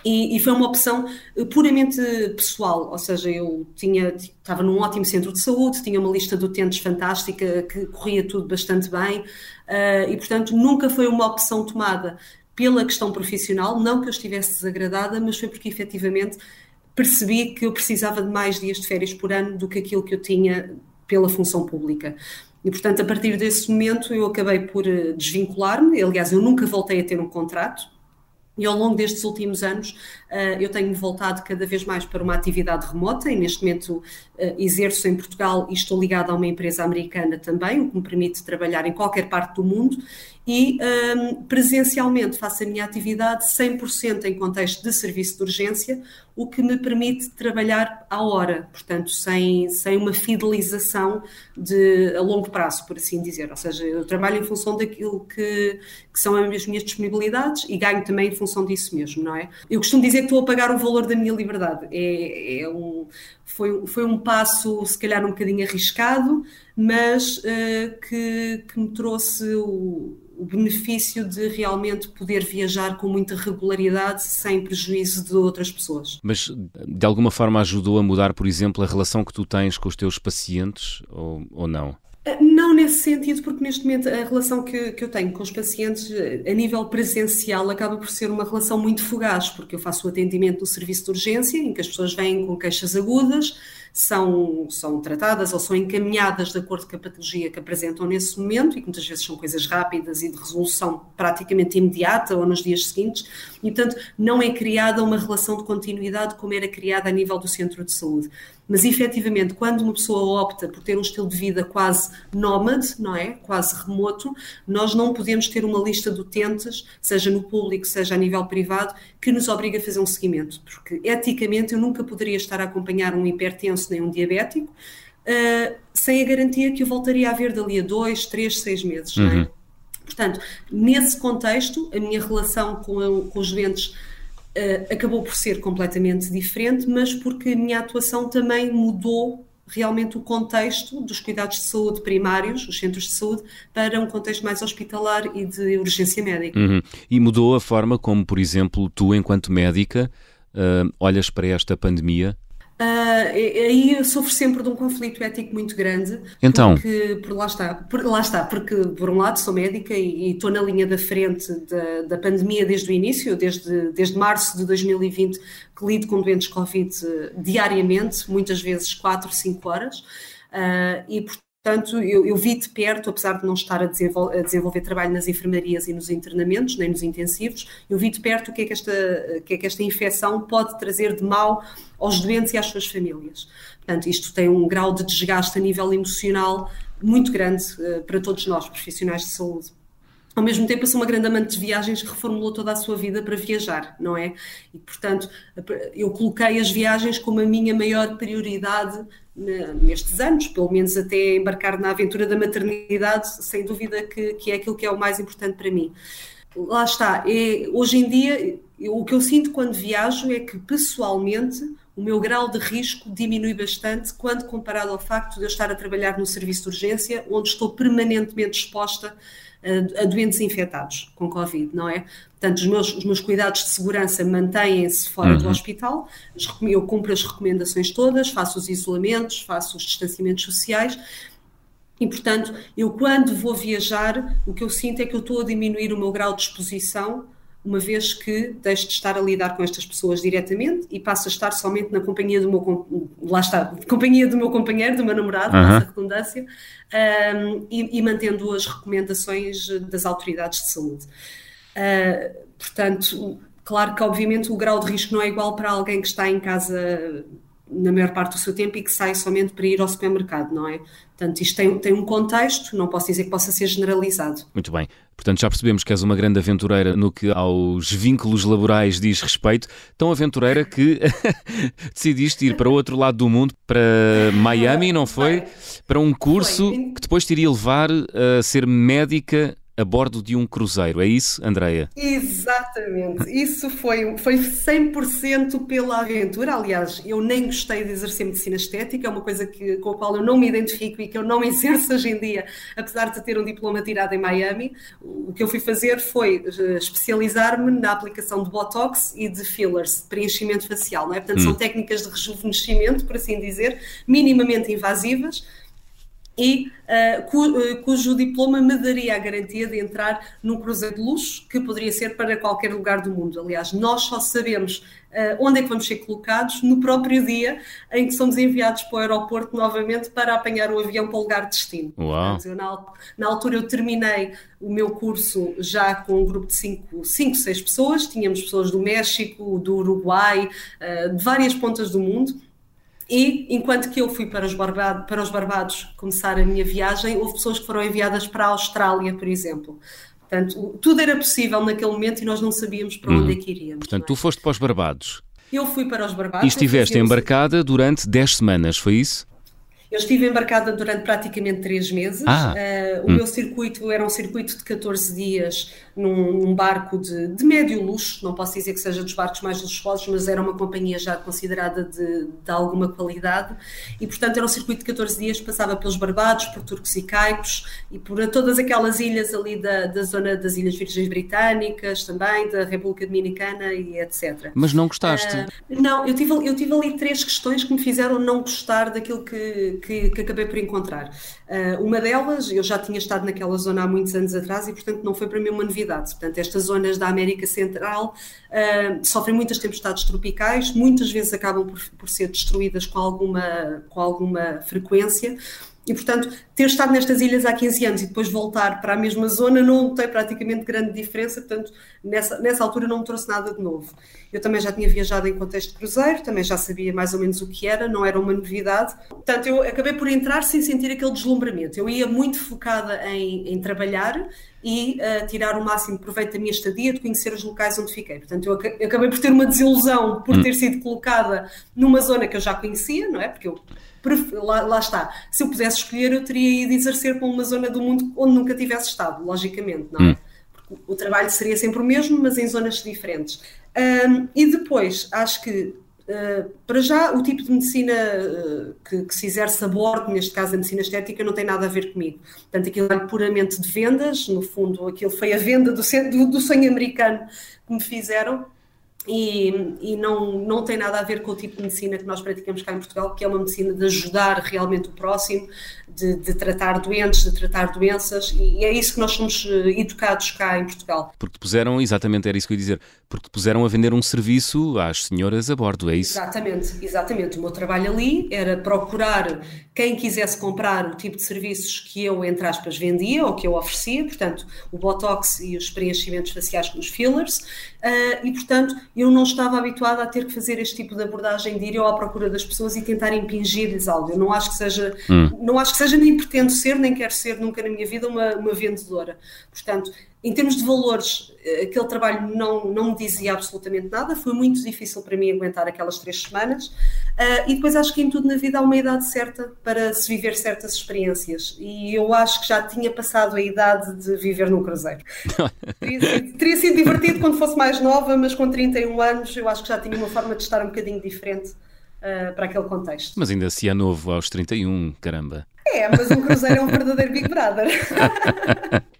[0.04, 2.00] e, e, foi uma opção eh, puramente
[2.36, 6.44] pessoal, ou seja, eu tinha, estava num ótimo centro de saúde, tinha uma lista de
[6.44, 12.16] utentes fantástica, que corria tudo bastante bem, uh, e portanto nunca foi uma opção tomada
[12.54, 16.38] pela questão profissional, não que eu estivesse desagradada, mas foi porque efetivamente
[17.00, 20.14] percebi que eu precisava de mais dias de férias por ano do que aquilo que
[20.14, 22.14] eu tinha pela função pública.
[22.62, 26.02] E, portanto, a partir desse momento eu acabei por eh, desvincular-me.
[26.02, 27.82] Aliás, eu nunca voltei a ter um contrato,
[28.58, 29.96] e ao longo destes últimos anos,
[30.60, 34.02] eu tenho voltado cada vez mais para uma atividade remota e neste momento uh,
[34.58, 38.42] exerço em Portugal e estou ligada a uma empresa americana também, o que me permite
[38.44, 39.98] trabalhar em qualquer parte do mundo
[40.46, 40.78] e
[41.16, 46.02] um, presencialmente faço a minha atividade 100% em contexto de serviço de urgência,
[46.34, 51.22] o que me permite trabalhar à hora, portanto, sem, sem uma fidelização
[51.56, 53.50] de, a longo prazo, por assim dizer.
[53.50, 55.78] Ou seja, eu trabalho em função daquilo que,
[56.12, 59.50] que são as minhas disponibilidades e ganho também em função disso mesmo, não é?
[59.68, 61.88] Eu costumo dizer que estou a pagar o valor da minha liberdade.
[61.90, 63.06] É, é um,
[63.44, 66.42] foi, foi um passo, se calhar, um bocadinho arriscado,
[66.76, 73.36] mas uh, que, que me trouxe o o benefício de realmente poder viajar com muita
[73.36, 76.18] regularidade sem prejuízo de outras pessoas.
[76.22, 76.50] Mas
[76.88, 79.94] de alguma forma ajudou a mudar, por exemplo, a relação que tu tens com os
[79.94, 81.94] teus pacientes ou, ou não?
[82.24, 85.50] Eh, não nesse sentido, porque neste momento a relação que, que eu tenho com os
[85.50, 90.06] pacientes eh, a nível presencial acaba por ser uma relação muito fugaz, porque eu faço
[90.06, 93.58] o atendimento no serviço de urgência, em que as pessoas vêm com queixas agudas,
[93.92, 98.78] são, são tratadas ou são encaminhadas de acordo com a patologia que apresentam nesse momento
[98.78, 102.86] e que muitas vezes são coisas rápidas e de resolução praticamente imediata ou nos dias
[102.86, 103.24] seguintes,
[103.62, 107.48] e portanto não é criada uma relação de continuidade como era criada a nível do
[107.48, 108.30] centro de saúde.
[108.70, 113.16] Mas efetivamente, quando uma pessoa opta por ter um estilo de vida quase nómade, não
[113.16, 113.32] é?
[113.32, 114.32] Quase remoto,
[114.64, 118.94] nós não podemos ter uma lista de utentes, seja no público, seja a nível privado,
[119.20, 120.60] que nos obriga a fazer um seguimento.
[120.60, 124.72] Porque eticamente eu nunca poderia estar a acompanhar um hipertenso nem um diabético
[125.30, 129.16] uh, sem a garantia que eu voltaria a ver dali a dois, três, seis meses,
[129.16, 129.24] uhum.
[129.24, 129.36] não é?
[129.36, 129.46] Uhum.
[130.04, 130.40] Portanto,
[130.70, 136.88] nesse contexto, a minha relação com, com os doentes uh, acabou por ser completamente diferente,
[136.88, 142.66] mas porque a minha atuação também mudou realmente o contexto dos cuidados de saúde primários,
[142.66, 146.58] os centros de saúde, para um contexto mais hospitalar e de urgência médica.
[146.58, 146.82] Uhum.
[147.08, 150.10] E mudou a forma como, por exemplo, tu, enquanto médica,
[150.54, 152.36] uh, olhas para esta pandemia
[152.80, 156.18] Uh, aí eu sofro sempre de um conflito ético muito grande.
[156.42, 156.74] Então.
[156.74, 160.50] Porque, por lá está, por, lá está, porque por um lado sou médica e, estou
[160.50, 165.38] na linha da frente da, da pandemia desde o início, desde, desde março de 2020,
[165.38, 166.90] que lido com doentes Covid
[167.36, 169.98] diariamente, muitas vezes 4, 5 horas.
[170.50, 174.38] Uh, e, portanto, Portanto, eu, eu, vi de perto, apesar de não estar a desenvolver,
[174.38, 178.50] a desenvolver, trabalho nas enfermarias e nos internamentos, nem nos intensivos, eu vi de perto
[178.50, 181.62] o que é que esta, que é que esta infecção pode trazer de mal
[181.98, 183.46] aos doentes e às suas famílias.
[183.76, 186.70] Portanto, isto tem um grau de desgaste a nível emocional
[187.02, 189.70] muito grande uh, para todos nós, profissionais de saúde.
[190.34, 192.96] Ao mesmo tempo, eu sou uma grande amante de viagens que reformulou toda a sua
[192.96, 194.32] vida para viajar, não é?
[194.72, 195.28] E, portanto,
[195.92, 199.04] eu coloquei as viagens como a minha maior prioridade
[199.40, 204.56] nestes anos, pelo menos até embarcar na aventura da maternidade, sem dúvida que, que é
[204.56, 205.92] aquilo que é o mais importante para mim.
[206.54, 210.58] Lá está, é, hoje em dia, eu, o que eu sinto quando viajo é que,
[210.58, 211.60] pessoalmente,
[212.00, 215.74] o meu grau de risco diminui bastante quando comparado ao facto de eu estar a
[215.74, 219.14] trabalhar no serviço de urgência, onde estou permanentemente exposta
[219.62, 222.06] a, a doentes infectados com Covid, não é?
[222.30, 225.38] Portanto, os meus, os meus cuidados de segurança mantêm-se fora uhum.
[225.38, 226.08] do hospital,
[226.62, 230.98] eu cumpro as recomendações todas, faço os isolamentos, faço os distanciamentos sociais,
[232.00, 235.44] e, portanto, eu quando vou viajar, o que eu sinto é que eu estou a
[235.44, 237.26] diminuir o meu grau de exposição
[237.64, 241.30] uma vez que deixo de estar a lidar com estas pessoas diretamente e passo a
[241.30, 245.54] estar somente na companhia do meu lá está, companhia do meu companheiro, do meu namorado,
[245.54, 245.76] uhum.
[245.76, 246.46] essa redundância,
[247.34, 251.04] um, e, e, mantendo as recomendações das autoridades de saúde.
[251.76, 256.08] Uh, portanto, claro que obviamente o grau de risco não é igual para alguém que
[256.08, 257.24] está em casa
[257.70, 260.68] na maior parte do seu tempo e que sai somente para ir ao supermercado, não
[260.68, 260.80] é?
[261.16, 264.42] Portanto, isto tem, tem um contexto, não posso dizer que possa ser generalizado.
[264.54, 264.88] Muito bem.
[265.14, 269.68] Portanto, já percebemos que és uma grande aventureira no que aos vínculos laborais diz respeito.
[269.98, 270.98] Tão aventureira que
[271.94, 275.44] decidiste ir para o outro lado do mundo, para Miami, não foi?
[275.86, 280.46] Para um curso que depois te iria levar a ser médica a bordo de um
[280.46, 281.00] cruzeiro.
[281.00, 281.88] É isso, Andreia?
[281.96, 283.30] Exatamente.
[283.30, 286.54] Isso foi, foi 100% pela aventura.
[286.54, 290.16] Aliás, eu nem gostei de exercer medicina estética, é uma coisa que, com a qual
[290.16, 292.44] eu não me identifico e que eu não exerço hoje em dia,
[292.76, 294.72] apesar de ter um diploma tirado em Miami.
[295.00, 300.02] O que eu fui fazer foi eh, especializar-me na aplicação de Botox e de fillers,
[300.02, 301.08] de preenchimento facial.
[301.08, 301.20] Não é?
[301.20, 301.44] Portanto, hum.
[301.44, 305.44] são técnicas de rejuvenescimento, por assim dizer, minimamente invasivas
[306.40, 311.02] e uh, cu, uh, cujo diploma me daria a garantia de entrar num cruzeiro de
[311.02, 313.38] luxo que poderia ser para qualquer lugar do mundo.
[313.38, 314.78] Aliás, nós só sabemos
[315.12, 317.60] uh, onde é que vamos ser colocados no próprio dia
[317.92, 321.42] em que somos enviados para o aeroporto novamente para apanhar o avião para o lugar
[321.42, 321.90] de destino.
[321.90, 322.86] Portanto, eu, na,
[323.18, 328.06] na, altura eu terminei o meu curso já com um grupo de 5, 6 pessoas,
[328.06, 330.48] tínhamos pessoas do México, do Uruguai,
[331.14, 332.34] de várias pontas do mundo
[333.10, 337.16] e enquanto que eu fui para os, Barbados, para os Barbados começar a minha viagem,
[337.16, 339.78] houve pessoas que foram enviadas para a Austrália, por exemplo.
[340.20, 343.36] Portanto, tudo era possível naquele momento e nós não sabíamos para onde hum.
[343.36, 343.78] é que iríamos.
[343.80, 344.06] Portanto, é?
[344.06, 345.22] tu foste para os Barbados.
[345.52, 346.44] Eu fui para os Barbados.
[346.44, 349.26] E estiveste embarcada durante 10 semanas, foi isso?
[349.90, 352.22] Eu estive embarcada durante praticamente três meses.
[352.24, 353.16] Ah, uh, o hum.
[353.16, 358.24] meu circuito era um circuito de 14 dias num, num barco de, de, médio luxo.
[358.24, 361.82] Não posso dizer que seja dos barcos mais luxuosos, mas era uma companhia já considerada
[361.82, 363.56] de, de alguma qualidade.
[364.00, 365.40] E, portanto, era um circuito de 14 dias.
[365.40, 370.04] Passava pelos Barbados, por Turcos e Caicos e por todas aquelas ilhas ali da, da
[370.04, 374.52] zona das Ilhas Virgens Britânicas, também da República Dominicana e etc.
[374.54, 375.36] Mas não gostaste?
[375.36, 379.24] Uh, não, eu tive, eu tive ali três questões que me fizeram não gostar daquilo
[379.24, 381.10] que que, que acabei por encontrar.
[381.48, 385.02] Uh, uma delas, eu já tinha estado naquela zona há muitos anos atrás e, portanto,
[385.02, 386.10] não foi para mim uma novidade.
[386.10, 388.14] Portanto, estas zonas da América Central
[388.50, 394.00] uh, sofrem muitas tempestades tropicais, muitas vezes acabam por, por ser destruídas com alguma, com
[394.00, 395.36] alguma frequência.
[395.86, 399.26] E, portanto, ter estado nestas ilhas há 15 anos e depois voltar para a mesma
[399.28, 401.72] zona não tem praticamente grande diferença, portanto,
[402.04, 403.92] nessa, nessa altura não me trouxe nada de novo.
[404.30, 407.40] Eu também já tinha viajado em contexto de cruzeiro, também já sabia mais ou menos
[407.40, 408.94] o que era, não era uma novidade.
[409.08, 411.80] Portanto, eu acabei por entrar sem sentir aquele deslumbramento.
[411.80, 414.28] Eu ia muito focada em, em trabalhar
[414.62, 418.18] e uh, tirar o máximo proveito da minha estadia, de conhecer os locais onde fiquei.
[418.18, 420.42] Portanto, eu acabei por ter uma desilusão por hum.
[420.42, 423.28] ter sido colocada numa zona que eu já conhecia, não é?
[423.28, 423.58] Porque eu
[424.32, 425.12] Lá, lá, está.
[425.30, 428.54] Se eu pudesse escolher, eu teria ido exercer para uma zona do mundo onde nunca
[428.54, 430.10] tivesse estado, logicamente, não é?
[430.10, 430.16] Hum.
[430.52, 433.42] Porque o trabalho seria sempre o mesmo, mas em zonas diferentes.
[433.76, 435.74] Um, e depois, acho que,
[436.08, 440.32] uh, para já, o tipo de medicina uh, que, que, se exerce a bordo, neste
[440.32, 442.18] caso a medicina estética, não tem nada a ver comigo.
[442.50, 446.40] Portanto, aquilo é puramente de vendas, no fundo, aquilo foi a venda do, do, do
[446.40, 447.20] sonho americano
[447.66, 448.46] que me fizeram
[449.06, 452.20] e, e, não, não tem nada a ver com o tipo de medicina que nós
[452.20, 455.48] praticamos cá em Portugal, que é uma medicina de ajudar realmente o próximo,
[455.88, 460.32] de, de tratar doentes, de tratar doenças, e é isso que nós somos eh, educados
[460.32, 461.12] cá em Portugal.
[461.18, 464.78] Porque puseram, exatamente, era isso que eu ia dizer, porque puseram a vender um serviço
[464.78, 466.18] às senhoras a bordo, é isso?
[466.18, 467.38] Exatamente, exatamente.
[467.38, 469.40] O meu trabalho ali era procurar
[469.80, 473.54] quem quisesse comprar o tipo de serviços que eu, entre aspas, vendia ou que eu
[473.54, 479.10] oferecia, portanto, o Botox e os preenchimentos faciais com os fillers, uh, e portanto, eu
[479.10, 481.94] não estava habituada a ter que fazer este tipo de abordagem de ir eu à
[481.94, 484.10] procura das pessoas e tentar impingir-lhes algo.
[484.10, 485.30] Eu não acho que seja, hum.
[485.40, 488.36] não acho que seja nem pretendo ser, nem quero ser nunca na minha vida uma,
[488.36, 489.18] uma vendedora.
[489.50, 489.90] Portanto,
[490.22, 494.62] em termos de valores, eh, aquele trabalho não, não me dizia absolutamente nada, foi muito
[494.62, 496.66] difícil para mim aguentar aquelas três semanas.
[496.66, 500.14] Uh, e depois acho que em tudo na vida há uma idade certa para se
[500.14, 501.56] viver certas experiências.
[501.58, 505.00] E eu acho que já tinha passado a idade de viver num cruzeiro.
[505.80, 509.62] teria, sido, teria sido divertido quando fosse mais nova, mas com 31 anos eu acho
[509.62, 511.52] que já tinha uma forma de estar um bocadinho diferente.
[512.00, 513.12] Uh, para aquele contexto.
[513.18, 515.46] Mas ainda se é novo aos 31, caramba.
[515.66, 517.68] É, mas um cruzeiro é um verdadeiro Big Brother.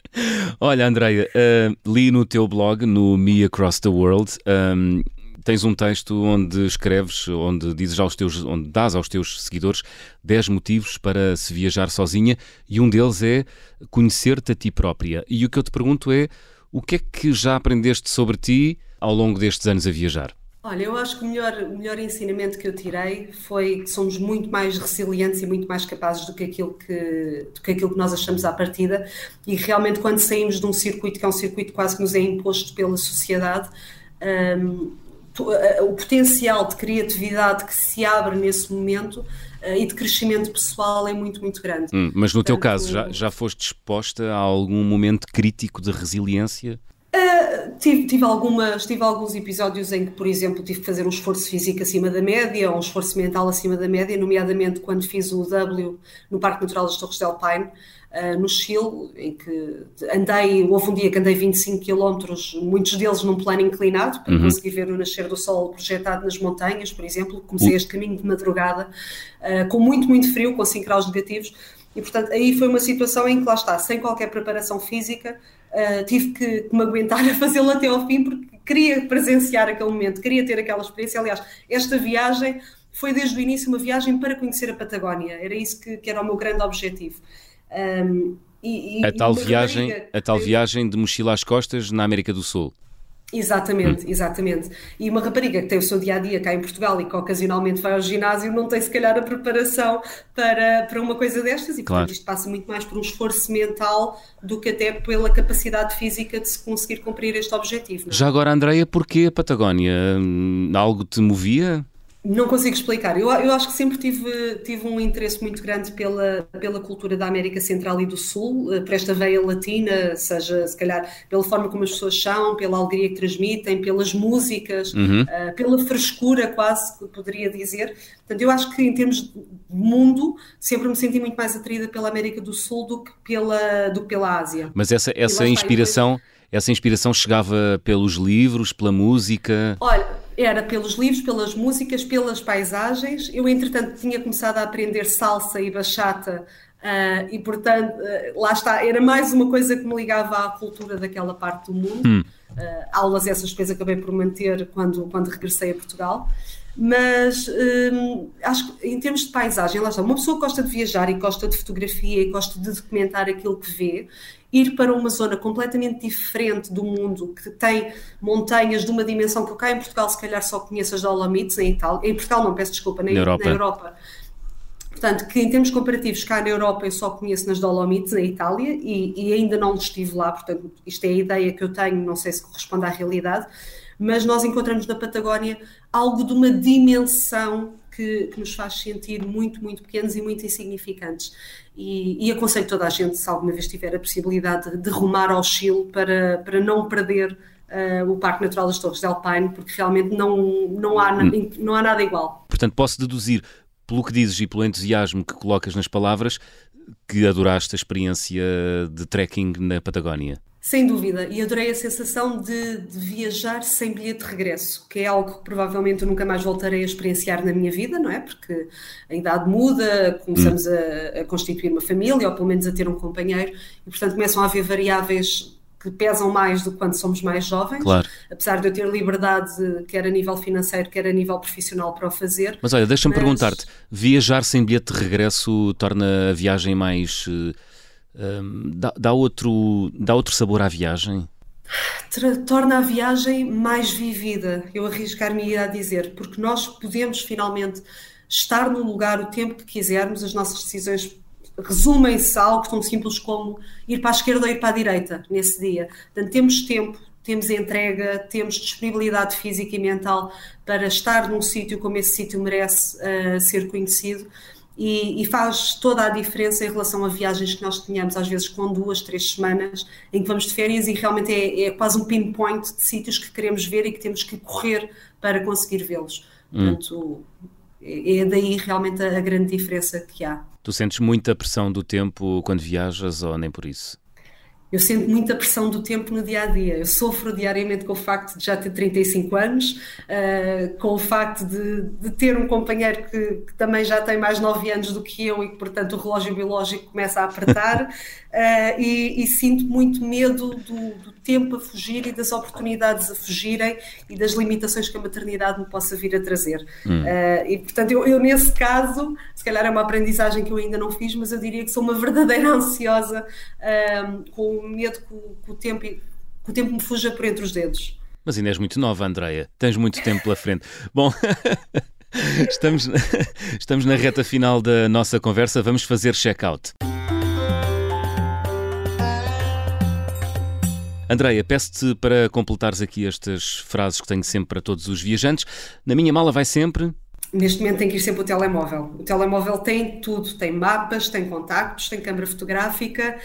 [0.61, 4.39] Olha, Andreia, uh, li no teu blog, no Me Across the World,
[4.77, 5.03] um,
[5.45, 9.83] tens um texto onde escreves, onde dizes aos teus, onde dás aos teus seguidores
[10.23, 12.37] 10 motivos para se viajar sozinha
[12.69, 13.45] e um deles é
[13.91, 15.25] conhecer-te a ti própria.
[15.29, 16.29] E o que eu te pergunto é,
[16.71, 20.40] o que é que já aprendeste sobre ti ao longo destes anos a viajar?
[20.63, 24.19] Olha, eu acho que o melhor, o melhor ensinamento que eu tirei foi que somos
[24.19, 27.97] muito mais resilientes e muito mais capazes do que aquilo que, do que, aquilo que
[27.97, 29.09] nós achamos à partida.
[29.47, 32.21] E realmente, quando saímos de um circuito que é um circuito quase que nos é
[32.21, 33.71] imposto pela sociedade,
[34.61, 34.93] um,
[35.81, 39.21] o potencial de criatividade que se abre nesse momento
[39.63, 41.87] uh, e de crescimento pessoal é muito, muito grande.
[41.95, 45.91] Hum, mas no Portanto, teu caso, já, já foste exposta a algum momento crítico de
[45.91, 46.79] resiliência?
[47.13, 51.09] Uh, tive, tive, algumas, tive alguns episódios em que, por exemplo, tive que fazer um
[51.09, 55.33] esforço físico acima da média ou um esforço mental acima da média, nomeadamente quando fiz
[55.33, 55.99] o W
[56.31, 60.95] no Parque Natural das Torres del Paine, uh, no Chile, em que andei, houve um
[60.95, 64.43] dia que andei 25 km, muitos deles num plano inclinado, para uhum.
[64.43, 67.41] conseguir ver o nascer do sol projetado nas montanhas, por exemplo.
[67.41, 68.89] Comecei este caminho de madrugada,
[69.41, 71.53] uh, com muito, muito frio, com 5 graus negativos,
[71.97, 75.41] e portanto aí foi uma situação em que lá está, sem qualquer preparação física,
[75.73, 79.91] uh, tive que, que me aguentar a fazê-lo até ao fim, porque queria presenciar aquele
[79.91, 81.21] momento, queria ter aquela experiência.
[81.21, 82.61] Aliás, esta viagem
[82.93, 86.21] foi desde o início uma viagem para conhecer a Patagónia, era isso que, que era
[86.21, 87.21] o meu grande objetivo.
[87.71, 92.33] Um, e, e, a, tal viagem, a tal viagem de mochila às costas na América
[92.33, 92.75] do Sul.
[93.33, 94.71] Exatamente, exatamente.
[94.99, 97.15] E uma rapariga que tem o seu dia a dia cá em Portugal e que
[97.15, 100.03] ocasionalmente vai ao ginásio não tem se calhar a preparação
[100.35, 102.13] para, para uma coisa destas e portanto claro.
[102.13, 106.49] isto passa muito mais por um esforço mental do que até pela capacidade física de
[106.49, 108.09] se conseguir cumprir este objetivo.
[108.09, 108.13] É?
[108.13, 109.95] Já agora, Andreia, porquê a Patagónia?
[110.19, 111.85] Hum, algo te movia?
[112.23, 113.19] Não consigo explicar.
[113.19, 117.27] Eu, eu acho que sempre tive, tive um interesse muito grande pela, pela cultura da
[117.27, 121.71] América Central e do Sul, eh, por esta veia latina, seja se calhar pela forma
[121.71, 125.23] como as pessoas são, pela alegria que transmitem, pelas músicas, uhum.
[125.23, 127.97] uh, pela frescura, quase que poderia dizer.
[128.19, 129.33] Portanto, eu acho que em termos de
[129.71, 134.03] mundo, sempre me senti muito mais atraída pela América do Sul do que pela, do
[134.03, 134.71] que pela Ásia.
[134.75, 136.21] Mas essa, essa inspiração.
[136.53, 139.77] Essa inspiração chegava pelos livros, pela música?
[139.79, 140.05] Olha,
[140.43, 143.31] era pelos livros, pelas músicas, pelas paisagens.
[143.33, 146.47] Eu, entretanto, tinha começado a aprender salsa e bachata
[146.83, 150.97] uh, e, portanto, uh, lá está, era mais uma coisa que me ligava à cultura
[150.97, 152.09] daquela parte do mundo.
[152.09, 152.25] Hum.
[152.51, 156.29] Uh, aulas essas depois acabei por manter quando, quando regressei a Portugal.
[156.77, 157.49] Mas
[157.93, 161.15] um, acho que em termos de paisagem, lá está, uma pessoa gosta de viajar e
[161.15, 164.09] gosta de fotografia e gosta de documentar aquilo que vê
[164.53, 169.53] ir para uma zona completamente diferente do mundo, que tem montanhas de uma dimensão que
[169.53, 172.55] eu cá em Portugal se calhar só conheço as Dolomites, em Itália, em Portugal não,
[172.55, 173.45] peço desculpa, na, na, Europa.
[173.45, 173.95] na Europa.
[174.91, 178.73] Portanto, que em termos comparativos, cá na Europa eu só conheço nas Dolomites, na Itália,
[178.73, 182.17] e, e ainda não estive lá, portanto, isto é a ideia que eu tenho, não
[182.17, 183.47] sei se corresponde à realidade,
[183.99, 185.59] mas nós encontramos na Patagónia
[185.93, 191.33] algo de uma dimensão que, que, nos faz sentir muito, muito pequenos e muito insignificantes.
[191.77, 195.43] E, e aconselho toda a gente, se alguma vez tiver a possibilidade de rumar ao
[195.43, 197.37] Chile para, para não perder
[197.71, 201.51] uh, o Parque Natural das Torres de Alpine, porque realmente não, não, há, hum.
[201.59, 202.47] não há nada igual.
[202.49, 203.43] Portanto, posso deduzir,
[203.87, 206.39] pelo que dizes e pelo entusiasmo que colocas nas palavras,
[207.09, 208.43] que adoraste a experiência
[208.93, 210.41] de trekking na Patagónia.
[210.61, 215.07] Sem dúvida, e adorei a sensação de, de, viajar sem bilhete de regresso, que é
[215.07, 218.21] algo que provavelmente eu nunca mais voltarei a experienciar na minha vida, não é?
[218.21, 218.69] Porque
[219.09, 220.71] a idade muda, começamos hum.
[221.17, 223.53] a, a, constituir uma família, ou pelo menos a ter um companheiro,
[223.87, 227.83] e portanto começam a haver variáveis que pesam mais do que quando somos mais jovens,
[227.83, 228.07] claro.
[228.31, 229.51] apesar de eu ter liberdade,
[229.89, 232.59] quer a nível financeiro, quer a nível profissional para o fazer.
[232.61, 233.25] Mas olha, deixa-me mas...
[233.25, 237.55] perguntar-te, viajar sem bilhete de regresso torna a viagem mais uh
[238.21, 241.27] um, dá, dá, outro, dá outro sabor à viagem?
[242.47, 247.83] Torna a viagem mais vivida, eu arriscar-me a dizer, porque nós podemos finalmente
[248.29, 251.17] estar no lugar o tempo que quisermos, as nossas decisões
[251.59, 255.23] resumem-se a algo tão simples como ir para a esquerda ou ir para a direita
[255.31, 255.89] nesse dia.
[256.13, 260.33] Portanto, temos tempo, temos entrega, temos disponibilidade física e mental
[260.65, 264.27] para estar num sítio como esse sítio merece uh, ser conhecido
[264.81, 268.49] e, e, faz toda a diferença em relação a viagens que nós tínhamos, às vezes
[268.49, 272.07] com duas, três semanas, em que vamos de férias e realmente é, é quase um
[272.07, 274.91] pinpoint de sítios que queremos ver e que temos que correr
[275.21, 276.27] para conseguir vê-los.
[276.51, 276.65] Hum.
[276.65, 277.21] Portanto,
[277.83, 280.43] é, é daí realmente a, a grande diferença que há.
[280.63, 283.99] Tu sentes muita pressão do tempo quando viajas ou nem por isso?
[284.73, 286.79] Eu sinto muita pressão do tempo no dia a dia.
[286.79, 291.45] Eu sofro diariamente com o facto de já ter 35 anos, uh, com o facto
[291.45, 295.27] de, de ter um companheiro que, que, também já tem mais 9 anos do que
[295.27, 297.83] eu e que, portanto, o relógio biológico começa a apertar.
[297.85, 303.15] uh, e, e, sinto muito medo do, do, tempo a fugir e das oportunidades a
[303.15, 306.67] fugirem e das limitações que a maternidade me possa vir a trazer.
[306.87, 307.03] Hum.
[307.03, 310.79] Uh, e, portanto, eu, eu, nesse caso, se calhar é uma aprendizagem que eu ainda
[310.79, 313.25] não fiz, mas eu diria que sou uma verdadeira ansiosa
[314.33, 316.01] com medo que o, que o tempo, que
[316.49, 317.99] o tempo me fuja por entre os dedos.
[318.25, 319.49] Mas ainda és muito nova, Andreia.
[319.59, 320.67] Tens muito tempo pela frente.
[320.95, 321.13] Bom.
[322.51, 322.91] Estamos,
[323.61, 325.63] estamos na reta final da nossa conversa.
[325.63, 326.73] Vamos fazer check-out.
[331.13, 335.45] Andreia, peço-te para completares aqui estas frases que tenho sempre para todos os viajantes.
[335.85, 336.95] Na minha mala vai sempre
[337.33, 338.95] neste momento tem que ir sempre o telemóvel.
[338.99, 343.19] O telemóvel tem tudo, tem mapas, tem contactos, tem câmara fotográfica.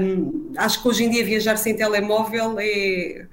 [0.00, 3.26] Um, acho que hoje em dia viajar sem telemóvel é.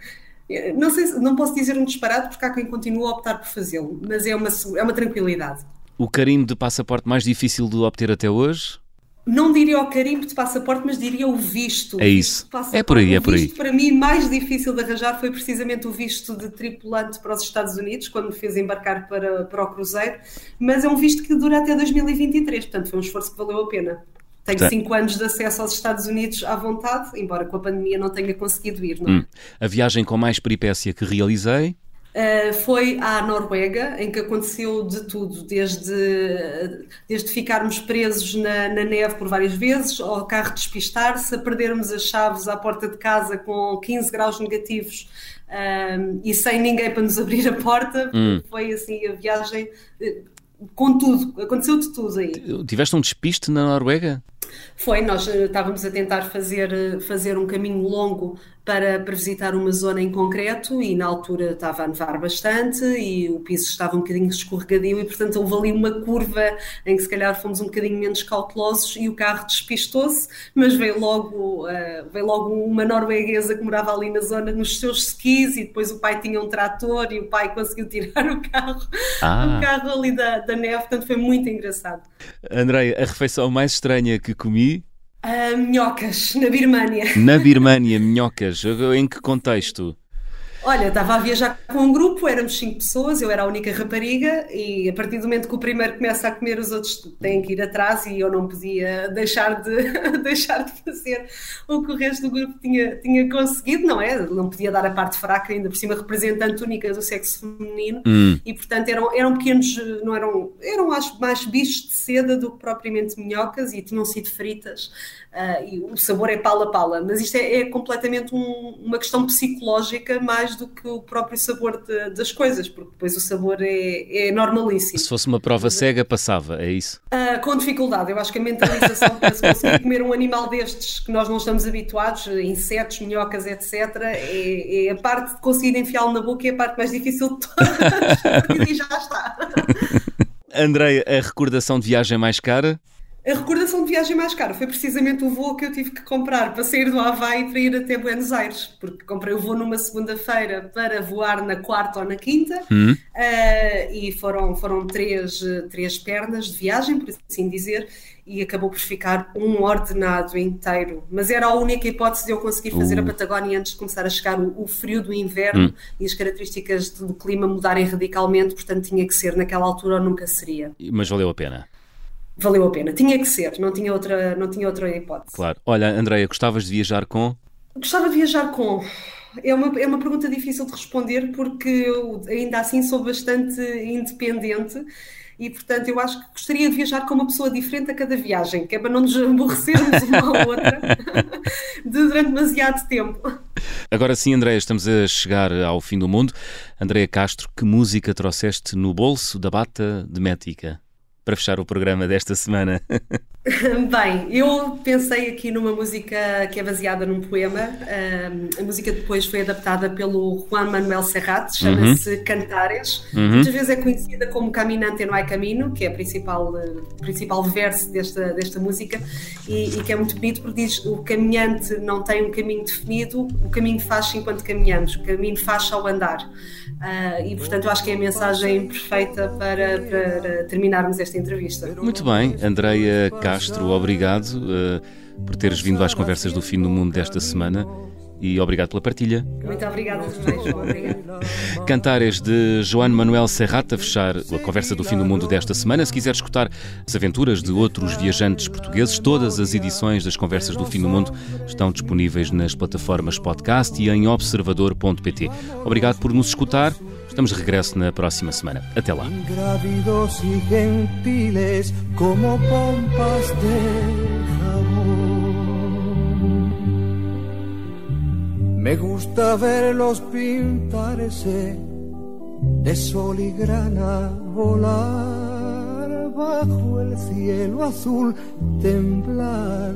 [0.76, 4.00] Não, sei, não posso dizer um disparate porque há quem continue a optar por fazê-lo,
[4.08, 5.66] mas é uma, é uma tranquilidade.
[5.98, 8.83] O carimbo de passaporte mais difícil de obter até hoje?
[9.26, 12.00] Não diria o carimbo de passaporte, mas diria o visto.
[12.00, 12.48] É isso.
[12.74, 13.48] É por aí, é por aí.
[13.48, 17.78] Para mim mais difícil de arranjar foi precisamente o visto de tripulante para os Estados
[17.78, 20.20] Unidos, quando me fez embarcar para, para o cruzeiro,
[20.60, 23.68] mas é um visto que dura até 2023, portanto foi um esforço que valeu a
[23.68, 24.04] pena.
[24.46, 24.70] Tenho tá.
[24.70, 28.34] cinco anos de acesso aos Estados Unidos à vontade, embora com a pandemia não tenha
[28.34, 29.02] conseguido ir.
[29.02, 29.18] Não é?
[29.20, 29.26] hum.
[29.58, 31.78] A viagem com mais peripécia que realizei?
[32.14, 38.84] Uh, foi à Noruega, em que aconteceu de tudo, desde, desde ficarmos presos na, na
[38.84, 43.36] neve por várias vezes, ao carro despistar-se, a perdermos as chaves à porta de casa
[43.36, 45.10] com 15 graus negativos
[45.50, 48.12] uh, e sem ninguém para nos abrir a porta.
[48.14, 48.44] Hum.
[48.48, 50.22] Foi assim a viagem eh,
[50.76, 52.32] com tudo, aconteceu de tudo aí.
[52.68, 54.22] Tiveste um despiste na Noruega?
[54.76, 60.02] Foi, nós estávamos a tentar fazer, fazer um caminho longo para, para visitar uma zona
[60.02, 64.30] em concreto e na altura estava a nevar bastante e o piso estava um bocadinho
[64.30, 68.24] escorregadio e portanto houve ali uma curva em que se calhar fomos um bocadinho menos
[68.24, 73.94] cautelosos e o carro despistou-se, mas veio logo, uh, veio logo uma norueguesa que morava
[73.94, 77.28] ali na zona nos seus skis e depois o pai tinha um trator e o
[77.28, 78.82] pai conseguiu tirar o carro,
[79.22, 79.58] ah.
[79.58, 82.04] o carro ali da, da neve, portanto foi muito engraçado.
[82.50, 84.86] Andrei, a refeição mais estranha que comi
[85.26, 87.06] Uh, minhocas, na Birmânia.
[87.16, 88.62] Na Birmânia, minhocas.
[88.94, 89.96] Em que contexto?
[90.66, 94.48] Olha, estava a viajar com um grupo, éramos cinco pessoas, eu era a única rapariga
[94.50, 97.52] e a partir do momento que o primeiro começa a comer, os outros têm que
[97.52, 101.26] ir atrás e eu não podia deixar de, deixar de fazer
[101.68, 104.18] o que o resto do grupo tinha, tinha conseguido, não é?
[104.26, 108.40] Não podia dar a parte fraca, ainda por cima representante única do sexo feminino hum.
[108.46, 112.60] e portanto eram, eram pequenos, não eram, eram acho mais bichos de seda do que
[112.60, 114.92] propriamente minhocas e tinham sido fritas
[115.34, 120.20] uh, e o sabor é pala-pala, mas isto é, é completamente um, uma questão psicológica
[120.20, 124.32] mais do que o próprio sabor de, das coisas, porque depois o sabor é, é
[124.32, 125.00] normalíssimo.
[125.00, 127.02] Se fosse uma prova cega, passava, é isso?
[127.14, 128.12] Uh, com dificuldade.
[128.12, 131.38] Eu acho que a mentalização para se conseguir comer um animal destes que nós não
[131.38, 136.52] estamos habituados, insetos, minhocas, etc., é, é a parte de conseguir enfiá-lo na boca é
[136.52, 138.70] a parte mais difícil de todas.
[138.70, 139.38] e já está.
[140.56, 142.80] Andrei, a recordação de viagem mais cara?
[143.26, 146.54] A recordação de viagem mais cara foi precisamente o voo que eu tive que comprar
[146.54, 150.70] para sair do Havaí para ir até Buenos Aires, porque comprei o voo numa segunda-feira
[150.74, 152.92] para voar na quarta ou na quinta, uhum.
[152.92, 157.88] uh, e foram, foram três, três pernas de viagem, por assim dizer,
[158.28, 161.06] e acabou por ficar um ordenado inteiro.
[161.10, 163.04] Mas era a única hipótese de eu conseguir fazer uh.
[163.04, 165.74] a Patagónia antes de começar a chegar o, o frio do inverno uhum.
[165.98, 170.28] e as características do clima mudarem radicalmente, portanto tinha que ser naquela altura ou nunca
[170.28, 170.74] seria.
[170.92, 171.70] Mas valeu a pena
[172.38, 172.94] valeu a pena.
[172.94, 175.36] Tinha que ser, não tinha outra, não tinha outra hipótese.
[175.36, 175.60] Claro.
[175.66, 177.36] Olha, Andreia, gostavas de viajar com?
[177.76, 178.84] Gostava de viajar com.
[179.44, 184.86] É uma, é uma pergunta difícil de responder porque eu ainda assim sou bastante independente
[185.40, 188.68] e, portanto, eu acho que gostaria de viajar com uma pessoa diferente a cada viagem,
[188.68, 190.80] que é para não nos aborrecermos uma à outra
[191.84, 193.40] durante demasiado tempo.
[193.90, 196.34] Agora sim, Andréia, estamos a chegar ao fim do mundo.
[196.80, 200.80] Andréia Castro, que música trouxeste no bolso da bata de Mética?
[201.24, 202.82] Para fechar o programa desta semana?
[203.92, 207.60] Bem, eu pensei aqui numa música que é baseada num poema.
[207.60, 212.24] Um, a música depois foi adaptada pelo Juan Manuel Serrat, chama-se uhum.
[212.24, 213.04] Cantares.
[213.14, 213.32] Uhum.
[213.32, 216.54] Muitas vezes é conhecida como Caminante no Hay Camino, que é o principal,
[217.02, 219.02] principal verso desta, desta música,
[219.46, 223.28] e, e, que é muito bonito porque diz: O caminhante não tem um caminho definido,
[223.44, 226.32] o caminho faz enquanto caminhamos, o caminho faz ao andar.
[226.84, 231.68] Uh, e portanto eu acho que é a mensagem perfeita para, para terminarmos esta entrevista.
[231.82, 236.94] Muito bem, Andreia Castro, obrigado uh, por teres vindo às conversas do fim do mundo
[236.94, 237.66] desta semana
[238.22, 239.26] e obrigado pela partilha.
[239.44, 240.96] Muito obrigada também,
[241.66, 245.84] Cantares de João Manuel Serrata, fechar a conversa do fim do mundo desta semana.
[245.84, 246.48] Se quiser escutar
[246.88, 251.12] as aventuras de outros viajantes portugueses, todas as edições das conversas do fim do mundo
[251.48, 255.30] estão disponíveis nas plataformas podcast e em observador.pt.
[255.66, 256.72] Obrigado por nos escutar.
[257.14, 258.64] Estamos de regresso na próxima semana.
[258.76, 259.06] Até lá.
[268.58, 271.56] Me gusta verlos pintarse
[272.64, 278.16] de sol y grana, volar bajo el cielo azul,
[278.60, 279.76] temblar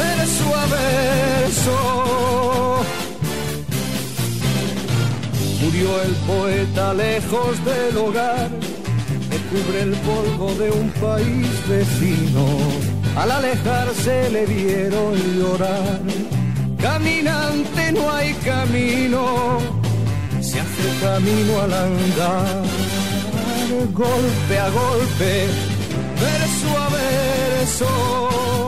[0.00, 1.76] verso a verso.
[5.62, 8.50] Murió el poeta lejos del hogar
[9.50, 12.46] cubre el polvo de un país vecino.
[13.16, 16.00] Al alejarse le vieron llorar.
[16.80, 19.58] Caminante no hay camino,
[20.40, 22.62] se hace camino al andar.
[23.92, 25.46] Golpe a golpe,
[26.20, 28.67] verso a verso.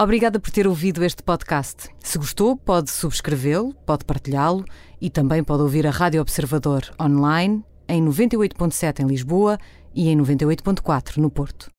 [0.00, 1.88] Obrigada por ter ouvido este podcast.
[1.98, 4.64] Se gostou, pode subscrevê-lo, pode partilhá-lo
[5.00, 9.58] e também pode ouvir a Rádio Observador online em 98.7 em Lisboa
[9.98, 11.72] e em 98.4 no Porto.